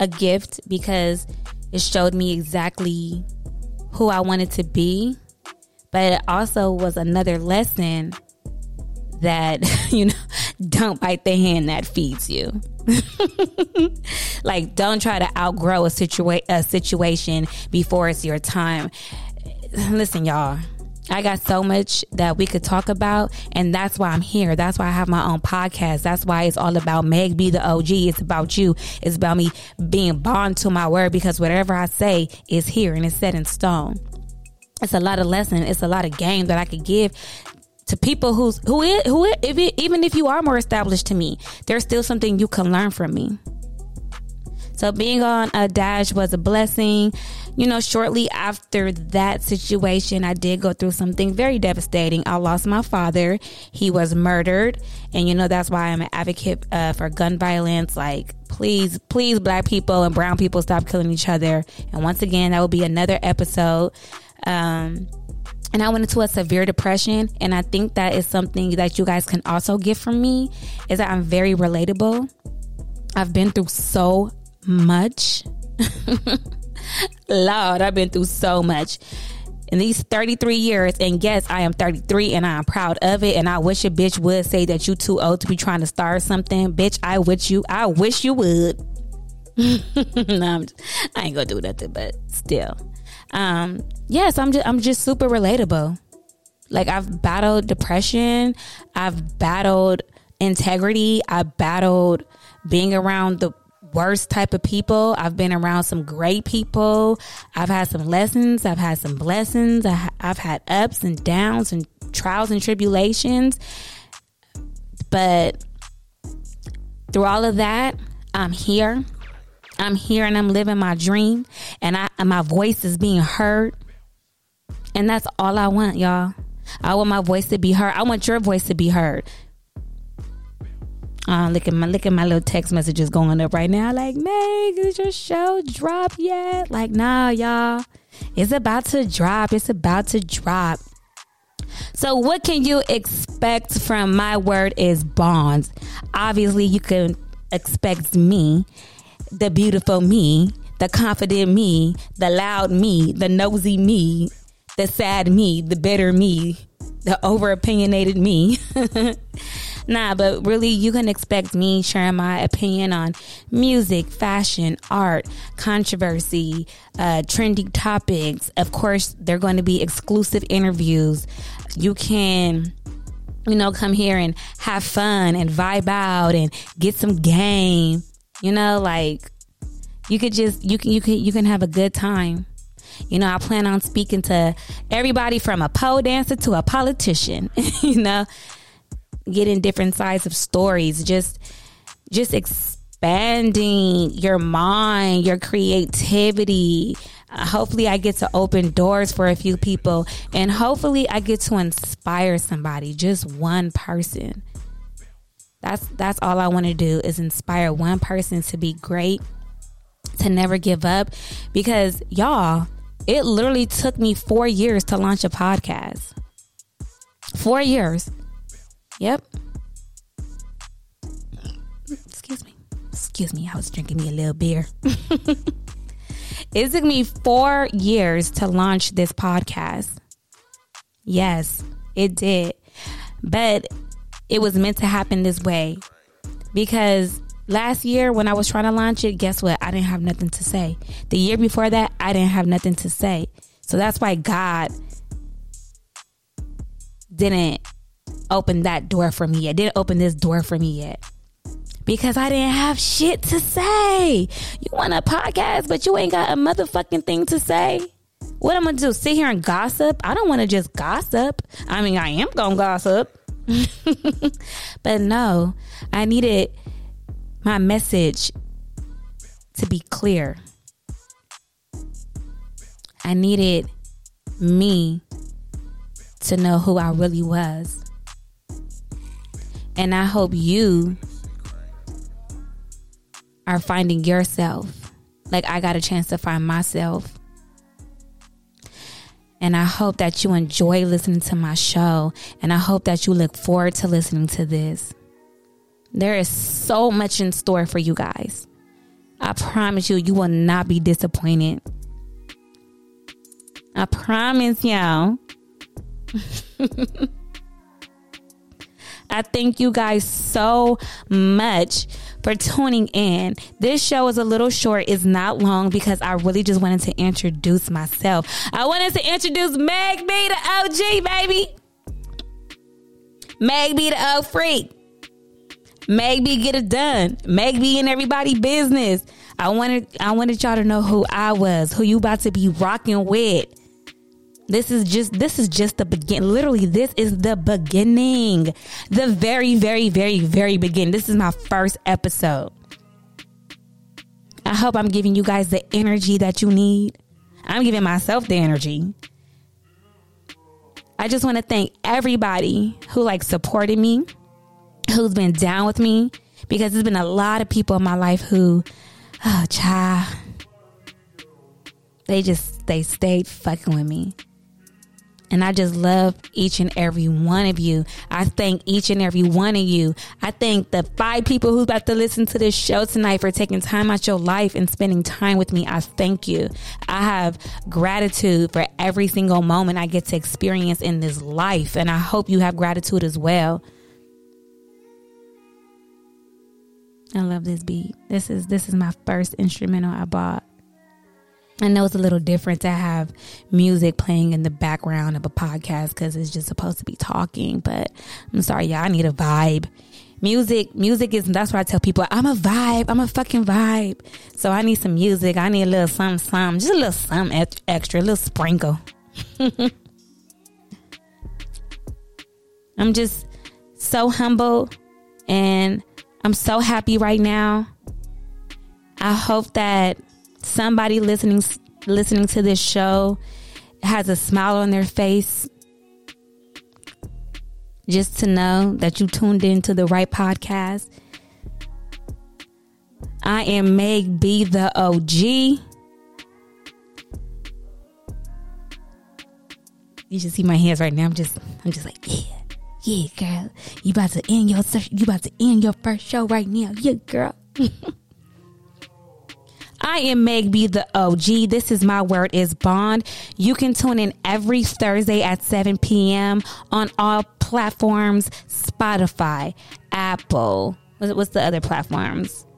a 0.00 0.06
gift 0.06 0.60
because 0.68 1.26
it 1.72 1.80
showed 1.80 2.14
me 2.14 2.32
exactly 2.32 3.24
who 3.92 4.08
I 4.08 4.20
wanted 4.20 4.50
to 4.52 4.64
be. 4.64 5.16
But 5.90 6.14
it 6.14 6.22
also 6.28 6.72
was 6.72 6.96
another 6.96 7.38
lesson 7.38 8.12
that, 9.20 9.60
you 9.90 10.06
know, 10.06 10.14
don't 10.68 11.00
bite 11.00 11.24
the 11.24 11.36
hand 11.36 11.68
that 11.68 11.86
feeds 11.86 12.28
you. 12.28 12.60
like 14.44 14.74
don't 14.76 15.02
try 15.02 15.18
to 15.18 15.28
outgrow 15.36 15.86
a 15.86 15.88
situa- 15.88 16.42
a 16.48 16.62
situation 16.62 17.46
before 17.70 18.08
it's 18.08 18.24
your 18.24 18.38
time. 18.38 18.90
Listen, 19.90 20.24
y'all. 20.24 20.58
I 21.10 21.22
got 21.22 21.40
so 21.40 21.62
much 21.62 22.04
that 22.12 22.36
we 22.36 22.46
could 22.46 22.64
talk 22.64 22.88
about, 22.88 23.32
and 23.52 23.74
that's 23.74 23.98
why 23.98 24.08
I'm 24.10 24.20
here. 24.20 24.56
That's 24.56 24.78
why 24.78 24.86
I 24.86 24.90
have 24.90 25.08
my 25.08 25.24
own 25.24 25.40
podcast. 25.40 26.02
That's 26.02 26.26
why 26.26 26.44
it's 26.44 26.56
all 26.56 26.76
about 26.76 27.04
Meg 27.04 27.36
B 27.36 27.50
the 27.50 27.64
OG. 27.66 27.90
It's 27.90 28.20
about 28.20 28.58
you. 28.58 28.74
It's 29.02 29.16
about 29.16 29.36
me 29.36 29.50
being 29.88 30.18
bond 30.18 30.56
to 30.58 30.70
my 30.70 30.88
word 30.88 31.12
because 31.12 31.38
whatever 31.38 31.74
I 31.74 31.86
say 31.86 32.28
is 32.48 32.66
here 32.66 32.94
and 32.94 33.06
it's 33.06 33.16
set 33.16 33.34
in 33.34 33.44
stone. 33.44 33.96
It's 34.82 34.94
a 34.94 35.00
lot 35.00 35.18
of 35.18 35.26
lesson. 35.26 35.62
It's 35.62 35.82
a 35.82 35.88
lot 35.88 36.04
of 36.04 36.16
game 36.18 36.46
that 36.46 36.58
I 36.58 36.64
could 36.64 36.84
give 36.84 37.12
to 37.86 37.96
people 37.96 38.34
who's 38.34 38.58
who 38.66 38.82
is 38.82 39.02
who 39.04 39.24
is, 39.24 39.34
if 39.42 39.56
it, 39.58 39.74
even 39.80 40.04
if 40.04 40.14
you 40.14 40.26
are 40.26 40.42
more 40.42 40.58
established 40.58 41.06
to 41.06 41.14
me, 41.14 41.38
there's 41.66 41.84
still 41.84 42.02
something 42.02 42.38
you 42.38 42.48
can 42.48 42.72
learn 42.72 42.90
from 42.90 43.14
me. 43.14 43.38
So 44.76 44.92
being 44.92 45.22
on 45.22 45.50
a 45.54 45.68
dash 45.68 46.12
was 46.12 46.34
a 46.34 46.38
blessing. 46.38 47.12
You 47.56 47.66
know, 47.66 47.80
shortly 47.80 48.30
after 48.30 48.92
that 48.92 49.42
situation, 49.42 50.24
I 50.24 50.34
did 50.34 50.60
go 50.60 50.74
through 50.74 50.90
something 50.90 51.32
very 51.32 51.58
devastating. 51.58 52.22
I 52.26 52.36
lost 52.36 52.66
my 52.66 52.82
father. 52.82 53.38
He 53.72 53.90
was 53.90 54.14
murdered. 54.14 54.78
And, 55.14 55.26
you 55.26 55.34
know, 55.34 55.48
that's 55.48 55.70
why 55.70 55.88
I'm 55.88 56.02
an 56.02 56.10
advocate 56.12 56.66
uh, 56.70 56.92
for 56.92 57.08
gun 57.08 57.38
violence. 57.38 57.96
Like, 57.96 58.34
please, 58.48 58.98
please, 59.08 59.40
black 59.40 59.64
people 59.64 60.02
and 60.02 60.14
brown 60.14 60.36
people 60.36 60.60
stop 60.60 60.86
killing 60.86 61.10
each 61.10 61.28
other. 61.30 61.64
And 61.92 62.02
once 62.02 62.20
again, 62.20 62.50
that 62.50 62.60
will 62.60 62.68
be 62.68 62.84
another 62.84 63.18
episode. 63.22 63.92
Um, 64.46 65.08
and 65.72 65.82
I 65.82 65.88
went 65.88 66.04
into 66.04 66.20
a 66.20 66.28
severe 66.28 66.66
depression. 66.66 67.30
And 67.40 67.54
I 67.54 67.62
think 67.62 67.94
that 67.94 68.14
is 68.14 68.26
something 68.26 68.76
that 68.76 68.98
you 68.98 69.06
guys 69.06 69.24
can 69.24 69.40
also 69.46 69.78
get 69.78 69.96
from 69.96 70.20
me 70.20 70.50
is 70.90 70.98
that 70.98 71.10
I'm 71.10 71.22
very 71.22 71.54
relatable. 71.54 72.30
I've 73.16 73.32
been 73.32 73.50
through 73.50 73.68
so 73.68 74.30
much. 74.66 75.44
Lord, 77.28 77.82
I've 77.82 77.94
been 77.94 78.10
through 78.10 78.26
so 78.26 78.62
much 78.62 78.98
in 79.68 79.78
these 79.78 80.02
33 80.02 80.56
years. 80.56 80.94
And 81.00 81.22
yes, 81.22 81.46
I 81.50 81.62
am 81.62 81.72
33 81.72 82.34
and 82.34 82.46
I 82.46 82.58
am 82.58 82.64
proud 82.64 82.98
of 83.02 83.22
it. 83.22 83.36
And 83.36 83.48
I 83.48 83.58
wish 83.58 83.84
a 83.84 83.90
bitch 83.90 84.18
would 84.18 84.46
say 84.46 84.64
that 84.66 84.86
you 84.86 84.94
too 84.94 85.20
old 85.20 85.40
to 85.40 85.46
be 85.46 85.56
trying 85.56 85.80
to 85.80 85.86
start 85.86 86.22
something. 86.22 86.72
Bitch, 86.72 86.98
I 87.02 87.18
wish 87.18 87.50
you, 87.50 87.64
I 87.68 87.86
wish 87.86 88.24
you 88.24 88.34
would. 88.34 88.78
no, 89.56 90.46
I'm, 90.46 90.66
I 91.16 91.22
ain't 91.22 91.34
gonna 91.34 91.46
do 91.46 91.60
nothing, 91.60 91.92
but 91.92 92.14
still. 92.28 92.76
Um, 93.32 93.80
yes, 94.08 94.38
I'm 94.38 94.52
just, 94.52 94.66
I'm 94.66 94.80
just 94.80 95.02
super 95.02 95.28
relatable. 95.28 95.98
Like 96.68 96.88
I've 96.88 97.22
battled 97.22 97.66
depression. 97.66 98.54
I've 98.94 99.38
battled 99.38 100.02
integrity. 100.40 101.22
I 101.28 101.44
battled 101.44 102.24
being 102.68 102.92
around 102.92 103.40
the 103.40 103.52
worst 103.96 104.28
type 104.28 104.52
of 104.52 104.62
people. 104.62 105.14
I've 105.16 105.38
been 105.38 105.54
around 105.54 105.84
some 105.84 106.02
great 106.04 106.44
people. 106.44 107.18
I've 107.54 107.70
had 107.70 107.88
some 107.88 108.04
lessons. 108.04 108.66
I've 108.66 108.78
had 108.78 108.98
some 108.98 109.16
blessings. 109.16 109.86
I, 109.86 110.10
have 110.20 110.36
had 110.36 110.60
ups 110.68 111.02
and 111.02 111.22
downs 111.24 111.72
and 111.72 111.88
trials 112.12 112.50
and 112.50 112.60
tribulations. 112.60 113.58
But 115.08 115.64
through 117.10 117.24
all 117.24 117.44
of 117.44 117.56
that, 117.56 117.98
I'm 118.34 118.52
here. 118.52 119.02
I'm 119.78 119.94
here 119.94 120.26
and 120.26 120.36
I'm 120.36 120.50
living 120.50 120.78
my 120.78 120.94
dream, 120.94 121.44
and 121.82 121.96
I 121.96 122.08
and 122.18 122.30
my 122.30 122.42
voice 122.42 122.84
is 122.84 122.96
being 122.96 123.20
heard. 123.20 123.74
And 124.94 125.08
that's 125.08 125.26
all 125.38 125.58
I 125.58 125.68
want, 125.68 125.98
y'all. 125.98 126.32
I 126.82 126.94
want 126.94 127.08
my 127.08 127.20
voice 127.20 127.46
to 127.48 127.58
be 127.58 127.72
heard. 127.72 127.92
I 127.94 128.02
want 128.02 128.26
your 128.26 128.40
voice 128.40 128.64
to 128.64 128.74
be 128.74 128.88
heard. 128.88 129.24
Uh, 131.28 131.50
look 131.50 131.66
at 131.66 131.74
my 131.74 131.86
look 131.86 132.06
at 132.06 132.12
my 132.12 132.24
little 132.24 132.40
text 132.40 132.72
messages 132.72 133.10
going 133.10 133.40
up 133.40 133.52
right 133.52 133.70
now. 133.70 133.92
Like, 133.92 134.14
Meg, 134.14 134.78
is 134.78 134.98
your 134.98 135.10
show 135.10 135.60
drop 135.64 136.12
yet? 136.18 136.70
Like, 136.70 136.90
nah, 136.90 137.30
y'all. 137.30 137.84
It's 138.36 138.52
about 138.52 138.84
to 138.86 139.06
drop. 139.06 139.52
It's 139.52 139.68
about 139.68 140.06
to 140.08 140.20
drop. 140.20 140.78
So, 141.94 142.14
what 142.14 142.44
can 142.44 142.64
you 142.64 142.82
expect 142.88 143.80
from 143.80 144.14
my 144.14 144.36
word 144.36 144.74
is 144.76 145.02
bonds? 145.02 145.72
Obviously, 146.14 146.64
you 146.64 146.80
can 146.80 147.16
expect 147.52 148.14
me, 148.14 148.64
the 149.32 149.50
beautiful 149.50 150.00
me, 150.00 150.50
the 150.78 150.88
confident 150.88 151.52
me, 151.52 151.96
the 152.18 152.30
loud 152.30 152.70
me, 152.70 153.12
the 153.12 153.28
nosy 153.28 153.76
me, 153.76 154.28
the 154.76 154.86
sad 154.86 155.30
me, 155.30 155.62
the 155.62 155.76
bitter 155.76 156.12
me, 156.12 156.56
the 157.04 157.18
over 157.24 157.50
opinionated 157.50 158.16
me. 158.16 158.58
Nah, 159.86 160.14
but 160.14 160.44
really, 160.46 160.68
you 160.68 160.92
can 160.92 161.08
expect 161.08 161.54
me 161.54 161.82
sharing 161.82 162.16
my 162.16 162.40
opinion 162.40 162.92
on 162.92 163.14
music, 163.50 164.06
fashion, 164.06 164.76
art, 164.90 165.26
controversy, 165.56 166.66
uh, 166.98 167.22
trendy 167.22 167.68
topics. 167.72 168.50
Of 168.56 168.72
course, 168.72 169.14
they're 169.20 169.38
going 169.38 169.58
to 169.58 169.62
be 169.62 169.82
exclusive 169.82 170.44
interviews. 170.50 171.26
You 171.76 171.94
can 171.94 172.72
you 173.46 173.54
know, 173.54 173.72
come 173.72 173.92
here 173.92 174.18
and 174.18 174.34
have 174.58 174.82
fun 174.82 175.36
and 175.36 175.48
vibe 175.48 175.88
out 175.88 176.34
and 176.34 176.52
get 176.78 176.94
some 176.96 177.16
game. 177.16 178.02
You 178.42 178.52
know, 178.52 178.80
like 178.80 179.30
you 180.08 180.18
could 180.18 180.32
just 180.32 180.64
you 180.64 180.78
can 180.78 180.90
you 180.90 181.00
can 181.00 181.14
you 181.14 181.32
can 181.32 181.44
have 181.44 181.62
a 181.62 181.66
good 181.66 181.94
time. 181.94 182.46
You 183.08 183.18
know, 183.18 183.28
I 183.28 183.38
plan 183.38 183.66
on 183.66 183.80
speaking 183.80 184.22
to 184.22 184.54
everybody 184.90 185.38
from 185.38 185.62
a 185.62 185.68
pole 185.68 186.02
dancer 186.02 186.36
to 186.36 186.54
a 186.54 186.62
politician. 186.62 187.50
you 187.82 188.00
know, 188.00 188.24
getting 189.30 189.60
different 189.60 189.94
sides 189.94 190.26
of 190.26 190.34
stories, 190.34 191.02
just 191.04 191.38
just 192.12 192.34
expanding 192.34 194.10
your 194.12 194.38
mind, 194.38 195.24
your 195.24 195.38
creativity. 195.38 196.96
Uh, 197.28 197.44
hopefully, 197.44 197.88
I 197.88 197.96
get 197.96 198.16
to 198.16 198.30
open 198.32 198.70
doors 198.70 199.12
for 199.12 199.26
a 199.26 199.34
few 199.34 199.56
people, 199.56 200.06
and 200.32 200.50
hopefully, 200.50 201.08
I 201.08 201.20
get 201.20 201.40
to 201.42 201.56
inspire 201.56 202.38
somebody, 202.38 202.94
just 202.94 203.24
one 203.26 203.72
person. 203.72 204.42
That's 205.60 205.84
that's 205.96 206.18
all 206.22 206.38
I 206.38 206.46
want 206.48 206.66
to 206.66 206.74
do 206.74 207.00
is 207.02 207.18
inspire 207.18 207.72
one 207.72 207.98
person 207.98 208.42
to 208.42 208.56
be 208.56 208.74
great, 208.74 209.20
to 210.20 210.28
never 210.28 210.58
give 210.58 210.84
up, 210.84 211.10
because 211.52 212.00
y'all, 212.08 212.68
it 213.08 213.24
literally 213.24 213.66
took 213.66 213.98
me 213.98 214.14
four 214.14 214.46
years 214.46 214.84
to 214.84 214.96
launch 214.96 215.24
a 215.24 215.28
podcast. 215.28 216.12
Four 217.36 217.60
years. 217.60 218.08
Yep. 218.98 219.22
Excuse 222.06 222.44
me. 222.44 222.54
Excuse 222.88 223.34
me. 223.34 223.50
I 223.52 223.56
was 223.56 223.70
drinking 223.70 223.98
me 223.98 224.08
a 224.08 224.12
little 224.12 224.34
beer. 224.34 224.66
it 226.54 226.72
took 226.72 226.84
me 226.84 227.04
four 227.04 227.68
years 227.72 228.30
to 228.32 228.46
launch 228.46 228.92
this 228.92 229.12
podcast. 229.12 229.90
Yes, 231.04 231.62
it 231.94 232.14
did. 232.14 232.54
But 233.22 233.66
it 234.28 234.40
was 234.40 234.56
meant 234.56 234.78
to 234.78 234.86
happen 234.86 235.22
this 235.22 235.40
way 235.40 235.76
because 236.52 237.20
last 237.46 237.84
year 237.84 238.12
when 238.12 238.28
I 238.28 238.34
was 238.34 238.48
trying 238.48 238.64
to 238.64 238.72
launch 238.72 239.04
it, 239.04 239.14
guess 239.14 239.42
what? 239.42 239.58
I 239.62 239.70
didn't 239.70 239.86
have 239.86 240.02
nothing 240.02 240.30
to 240.30 240.44
say. 240.44 240.76
The 241.10 241.18
year 241.18 241.36
before 241.36 241.70
that, 241.70 241.92
I 242.00 242.12
didn't 242.12 242.30
have 242.30 242.46
nothing 242.46 242.74
to 242.76 242.90
say. 242.90 243.28
So 243.60 243.76
that's 243.76 244.00
why 244.00 244.14
God 244.14 244.70
didn't 247.14 247.55
open 248.30 248.62
that 248.62 248.88
door 248.88 249.10
for 249.10 249.26
me 249.26 249.40
yet. 249.40 249.56
Didn't 249.56 249.76
open 249.76 249.98
this 249.98 250.14
door 250.14 250.42
for 250.42 250.58
me 250.58 250.80
yet. 250.80 251.02
Because 251.84 252.16
I 252.16 252.28
didn't 252.28 252.54
have 252.54 252.78
shit 252.78 253.22
to 253.22 253.40
say. 253.40 254.20
You 254.20 254.70
want 254.72 254.92
a 254.92 255.02
podcast, 255.02 255.68
but 255.68 255.86
you 255.86 255.96
ain't 255.96 256.12
got 256.12 256.30
a 256.30 256.36
motherfucking 256.36 257.04
thing 257.06 257.26
to 257.26 257.38
say? 257.38 257.80
What 258.38 258.56
I'm 258.56 258.64
gonna 258.64 258.76
do? 258.76 258.92
Sit 258.92 259.14
here 259.14 259.28
and 259.28 259.42
gossip? 259.42 260.00
I 260.04 260.14
don't 260.14 260.28
wanna 260.28 260.46
just 260.46 260.72
gossip. 260.72 261.42
I 261.68 261.82
mean, 261.82 261.96
I 261.96 262.08
am 262.08 262.28
gonna 262.34 262.56
gossip. 262.56 263.16
but 264.82 265.00
no, 265.00 265.54
I 265.92 266.04
needed 266.04 266.50
my 267.44 267.58
message 267.58 268.32
to 269.54 269.66
be 269.66 269.80
clear. 269.90 270.36
I 273.04 273.14
needed 273.14 273.70
me 274.40 275.00
to 276.20 276.36
know 276.36 276.58
who 276.58 276.76
I 276.76 276.90
really 276.90 277.22
was. 277.22 277.85
And 279.76 279.94
I 279.94 280.04
hope 280.04 280.30
you 280.34 280.96
are 283.46 283.58
finding 283.58 284.04
yourself 284.04 284.92
like 285.30 285.48
I 285.48 285.60
got 285.60 285.76
a 285.76 285.80
chance 285.80 286.08
to 286.08 286.18
find 286.18 286.46
myself. 286.46 287.18
And 289.40 289.56
I 289.56 289.64
hope 289.64 289.98
that 289.98 290.24
you 290.24 290.32
enjoy 290.32 290.84
listening 290.86 291.20
to 291.20 291.36
my 291.36 291.54
show. 291.54 292.12
And 292.40 292.52
I 292.52 292.56
hope 292.56 292.84
that 292.84 293.06
you 293.06 293.12
look 293.12 293.36
forward 293.36 293.74
to 293.76 293.88
listening 293.88 294.28
to 294.28 294.46
this. 294.46 294.94
There 295.92 296.16
is 296.16 296.28
so 296.28 296.90
much 296.90 297.20
in 297.20 297.32
store 297.32 297.66
for 297.66 297.78
you 297.78 297.94
guys. 297.94 298.46
I 299.20 299.32
promise 299.34 299.88
you, 299.90 299.96
you 299.96 300.14
will 300.14 300.28
not 300.28 300.68
be 300.68 300.80
disappointed. 300.80 301.60
I 303.74 303.84
promise 303.86 304.64
y'all. 304.64 305.16
I 309.10 309.22
thank 309.22 309.60
you 309.60 309.70
guys 309.72 310.04
so 310.04 310.78
much 311.08 311.86
for 312.22 312.34
tuning 312.34 312.88
in. 312.88 313.34
This 313.60 313.82
show 313.82 314.08
is 314.08 314.18
a 314.18 314.24
little 314.24 314.50
short, 314.50 314.84
it's 314.88 315.04
not 315.04 315.38
long 315.38 315.70
because 315.70 316.00
I 316.02 316.14
really 316.14 316.42
just 316.42 316.60
wanted 316.60 316.80
to 316.80 316.96
introduce 316.98 317.70
myself. 317.70 318.26
I 318.52 318.66
wanted 318.66 318.94
to 318.94 319.12
introduce 319.12 319.56
Meg 319.56 320.06
B, 320.06 320.28
the 320.28 320.36
OG, 320.36 321.04
baby. 321.04 321.48
Meg 323.40 323.76
B, 323.76 323.90
the 323.90 323.96
O 323.98 324.22
freak. 324.22 324.72
Meg 325.88 326.24
B, 326.24 326.36
get 326.42 326.54
it 326.54 326.68
done. 326.68 327.16
Meg 327.26 327.60
B 327.60 327.78
in 327.78 327.86
everybody 327.86 328.38
business. 328.38 329.04
I 329.38 329.50
wanted 329.50 329.86
I 330.00 330.12
wanted 330.12 330.42
y'all 330.42 330.56
to 330.56 330.64
know 330.64 330.82
who 330.82 331.04
I 331.10 331.32
was, 331.32 331.72
who 331.72 331.82
you 331.82 331.98
about 331.98 332.20
to 332.20 332.30
be 332.30 332.48
rocking 332.48 333.04
with. 333.04 333.46
This 334.48 334.70
is 334.70 334.84
just 334.84 335.12
this 335.12 335.38
is 335.38 335.48
just 335.48 335.78
the 335.78 335.84
begin. 335.84 336.32
Literally, 336.32 336.66
this 336.66 336.94
is 336.96 337.18
the 337.18 337.36
beginning. 337.36 338.54
The 338.90 339.08
very, 339.08 339.56
very, 339.56 339.88
very, 339.88 340.20
very 340.20 340.56
beginning. 340.56 340.92
This 340.92 341.08
is 341.08 341.16
my 341.16 341.32
first 341.32 341.78
episode. 341.84 342.52
I 344.44 344.54
hope 344.54 344.76
I'm 344.76 344.88
giving 344.88 345.16
you 345.16 345.24
guys 345.24 345.48
the 345.48 345.64
energy 345.74 346.18
that 346.18 346.42
you 346.42 346.50
need. 346.50 346.96
I'm 347.44 347.64
giving 347.64 347.82
myself 347.82 348.28
the 348.28 348.36
energy. 348.36 348.94
I 350.98 351.08
just 351.08 351.24
want 351.24 351.36
to 351.36 351.42
thank 351.42 351.72
everybody 351.82 352.78
who 352.90 353.02
like 353.02 353.22
supported 353.22 353.78
me, 353.78 354.04
who's 354.92 355.14
been 355.14 355.32
down 355.32 355.66
with 355.66 355.78
me, 355.78 356.10
because 356.48 356.72
there's 356.72 356.84
been 356.84 356.96
a 356.96 357.04
lot 357.04 357.40
of 357.40 357.48
people 357.48 357.76
in 357.76 357.82
my 357.82 357.96
life 357.96 358.20
who, 358.20 358.62
oh, 359.24 359.44
child, 359.50 360.06
they 362.06 362.22
just 362.22 362.66
they 362.66 362.82
stayed 362.82 363.26
fucking 363.26 363.74
with 363.74 363.86
me. 363.86 364.14
And 365.30 365.42
I 365.42 365.52
just 365.52 365.74
love 365.74 366.14
each 366.32 366.60
and 366.60 366.72
every 366.76 367.08
one 367.08 367.46
of 367.46 367.58
you. 367.58 367.84
I 368.10 368.24
thank 368.24 368.62
each 368.64 368.90
and 368.90 369.02
every 369.02 369.22
one 369.22 369.56
of 369.56 369.62
you. 369.62 369.94
I 370.22 370.30
thank 370.30 370.70
the 370.70 370.84
five 370.96 371.24
people 371.24 371.50
who's 371.50 371.64
about 371.64 371.86
to 371.86 371.94
listen 371.94 372.26
to 372.26 372.38
this 372.38 372.54
show 372.54 372.84
tonight 372.84 373.20
for 373.20 373.30
taking 373.30 373.60
time 373.60 373.90
out 373.90 374.06
your 374.06 374.18
life 374.18 374.54
and 374.54 374.70
spending 374.70 375.02
time 375.02 375.36
with 375.36 375.52
me. 375.52 375.66
I 375.66 375.80
thank 375.80 376.28
you. 376.28 376.48
I 376.88 377.02
have 377.02 377.38
gratitude 377.68 378.52
for 378.52 378.66
every 378.78 379.08
single 379.08 379.42
moment 379.42 379.78
I 379.78 379.86
get 379.86 380.04
to 380.06 380.16
experience 380.16 380.80
in 380.80 381.00
this 381.00 381.20
life. 381.20 381.76
And 381.76 381.90
I 381.90 381.98
hope 381.98 382.28
you 382.28 382.38
have 382.40 382.56
gratitude 382.56 383.02
as 383.02 383.18
well. 383.18 383.62
I 387.14 387.20
love 387.20 387.44
this 387.44 387.62
beat. 387.62 387.94
This 388.08 388.30
is 388.30 388.46
this 388.46 388.68
is 388.68 388.74
my 388.74 388.92
first 389.06 389.34
instrumental 389.34 389.90
I 389.90 390.04
bought. 390.04 390.44
I 391.62 391.68
know 391.68 391.86
it's 391.86 391.94
a 391.94 391.98
little 391.98 392.18
different 392.18 392.60
to 392.62 392.70
have 392.70 393.12
music 393.50 393.96
playing 393.96 394.32
in 394.34 394.42
the 394.42 394.50
background 394.50 395.16
of 395.16 395.24
a 395.24 395.30
podcast 395.30 395.90
because 395.90 396.14
it's 396.14 396.30
just 396.30 396.48
supposed 396.48 396.78
to 396.78 396.84
be 396.84 396.96
talking. 396.96 397.60
But 397.60 397.90
I'm 398.32 398.42
sorry, 398.42 398.66
y'all. 398.66 398.84
I 398.84 398.88
need 398.88 399.06
a 399.06 399.12
vibe. 399.12 399.66
Music, 400.20 400.74
music 400.74 401.14
is 401.14 401.24
that's 401.24 401.52
what 401.52 401.60
I 401.60 401.62
tell 401.62 401.80
people. 401.80 402.06
I'm 402.10 402.26
a 402.26 402.34
vibe. 402.34 402.86
I'm 402.88 403.00
a 403.00 403.08
fucking 403.08 403.46
vibe. 403.46 404.00
So 404.36 404.50
I 404.50 404.60
need 404.62 404.74
some 404.76 404.94
music. 404.94 405.38
I 405.38 405.48
need 405.48 405.62
a 405.62 405.66
little 405.66 405.88
something, 405.88 406.18
something, 406.18 406.60
just 406.60 406.72
a 406.72 406.76
little 406.76 406.92
something 406.92 407.46
extra, 407.68 408.00
a 408.00 408.02
little 408.02 408.16
sprinkle. 408.16 408.78
I'm 412.78 412.92
just 412.92 413.26
so 413.78 414.10
humble 414.10 414.68
and 415.26 415.82
I'm 416.22 416.34
so 416.34 416.60
happy 416.60 416.98
right 416.98 417.20
now. 417.20 417.66
I 419.00 419.14
hope 419.14 419.54
that 419.54 419.98
somebody 420.46 421.00
listening 421.00 421.42
listening 421.86 422.26
to 422.28 422.42
this 422.42 422.60
show 422.60 423.18
has 423.82 424.08
a 424.08 424.16
smile 424.16 424.56
on 424.56 424.70
their 424.70 424.84
face 424.84 425.48
just 427.88 428.18
to 428.18 428.26
know 428.26 428.74
that 428.76 429.00
you 429.00 429.06
tuned 429.06 429.44
into 429.44 429.74
the 429.74 429.86
right 429.86 430.10
podcast. 430.10 430.88
I 433.22 433.42
am 433.42 433.76
Meg 433.76 434.20
B 434.20 434.44
the 434.44 434.72
OG. 434.78 435.60
You 440.08 440.20
should 440.20 440.32
see 440.32 440.42
my 440.42 440.56
hands 440.56 440.80
right 440.80 440.92
now. 440.92 441.04
I'm 441.04 441.14
just 441.14 441.38
I'm 441.64 441.72
just 441.72 441.84
like, 441.84 441.98
yeah. 442.06 442.32
Yeah, 442.82 443.08
girl. 443.16 443.50
You 443.82 443.90
about 443.90 444.10
to 444.10 444.22
end 444.28 444.48
your 444.50 444.62
you 444.90 445.02
about 445.02 445.24
to 445.24 445.32
end 445.40 445.64
your 445.64 445.72
first 445.82 446.06
show 446.06 446.26
right 446.26 446.46
now. 446.46 446.72
Yeah, 446.80 446.94
girl. 446.94 447.34
I 449.86 449.98
am 450.00 450.24
Meg 450.24 450.50
B, 450.50 450.66
the 450.66 450.84
OG. 450.98 451.48
This 451.48 451.70
is 451.70 451.84
My 451.84 452.02
Word 452.02 452.30
is 452.32 452.54
Bond. 452.54 453.08
You 453.36 453.54
can 453.54 453.72
tune 453.72 454.00
in 454.00 454.12
every 454.24 454.64
Thursday 454.64 455.22
at 455.22 455.44
7 455.44 455.78
p.m. 455.78 456.42
on 456.72 456.90
all 456.98 457.22
platforms 457.38 458.28
Spotify, 458.48 459.54
Apple. 459.92 460.76
What's 460.98 461.30
the 461.30 461.40
other 461.40 461.60
platforms? 461.60 462.48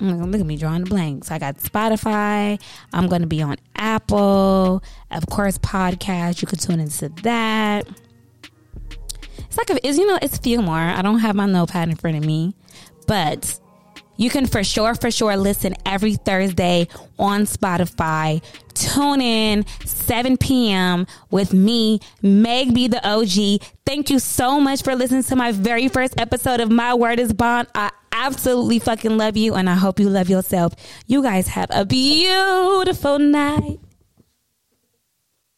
Mm, 0.00 0.32
look 0.32 0.40
at 0.40 0.46
me 0.46 0.56
drawing 0.56 0.82
the 0.82 0.90
blanks. 0.90 1.30
I 1.30 1.38
got 1.38 1.58
Spotify. 1.58 2.60
I'm 2.92 3.06
going 3.06 3.22
to 3.22 3.28
be 3.28 3.40
on 3.40 3.54
Apple. 3.76 4.82
Of 5.12 5.26
course, 5.28 5.58
podcast. 5.58 6.42
You 6.42 6.48
can 6.48 6.58
tune 6.58 6.80
into 6.80 7.08
that. 7.22 7.86
It's 9.38 9.56
like, 9.56 9.70
a, 9.70 9.86
it's, 9.86 9.96
you 9.96 10.08
know, 10.08 10.18
it's 10.20 10.38
a 10.38 10.42
few 10.42 10.60
more. 10.60 10.74
I 10.74 11.02
don't 11.02 11.20
have 11.20 11.36
my 11.36 11.46
notepad 11.46 11.88
in 11.88 11.94
front 11.94 12.16
of 12.16 12.24
me, 12.24 12.56
but 13.06 13.60
you 14.16 14.30
can 14.30 14.46
for 14.46 14.64
sure, 14.64 14.94
for 14.94 15.10
sure 15.10 15.36
listen 15.36 15.74
every 15.84 16.14
Thursday 16.14 16.88
on 17.18 17.42
Spotify. 17.42 18.42
Tune 18.74 19.20
in 19.20 19.64
7 19.84 20.36
p.m. 20.36 21.06
with 21.30 21.52
me, 21.52 22.00
Meg 22.22 22.74
B 22.74 22.88
the 22.88 23.06
OG. 23.08 23.62
Thank 23.86 24.10
you 24.10 24.18
so 24.18 24.60
much 24.60 24.82
for 24.82 24.94
listening 24.94 25.22
to 25.24 25.36
my 25.36 25.52
very 25.52 25.88
first 25.88 26.20
episode 26.20 26.60
of 26.60 26.70
My 26.70 26.94
Word 26.94 27.20
is 27.20 27.32
Bond. 27.32 27.68
I 27.74 27.90
absolutely 28.12 28.78
fucking 28.78 29.16
love 29.16 29.36
you 29.36 29.54
and 29.54 29.68
I 29.68 29.74
hope 29.74 30.00
you 30.00 30.08
love 30.08 30.28
yourself. 30.28 30.74
You 31.06 31.22
guys 31.22 31.48
have 31.48 31.70
a 31.70 31.84
beautiful 31.84 33.18
night. 33.18 33.83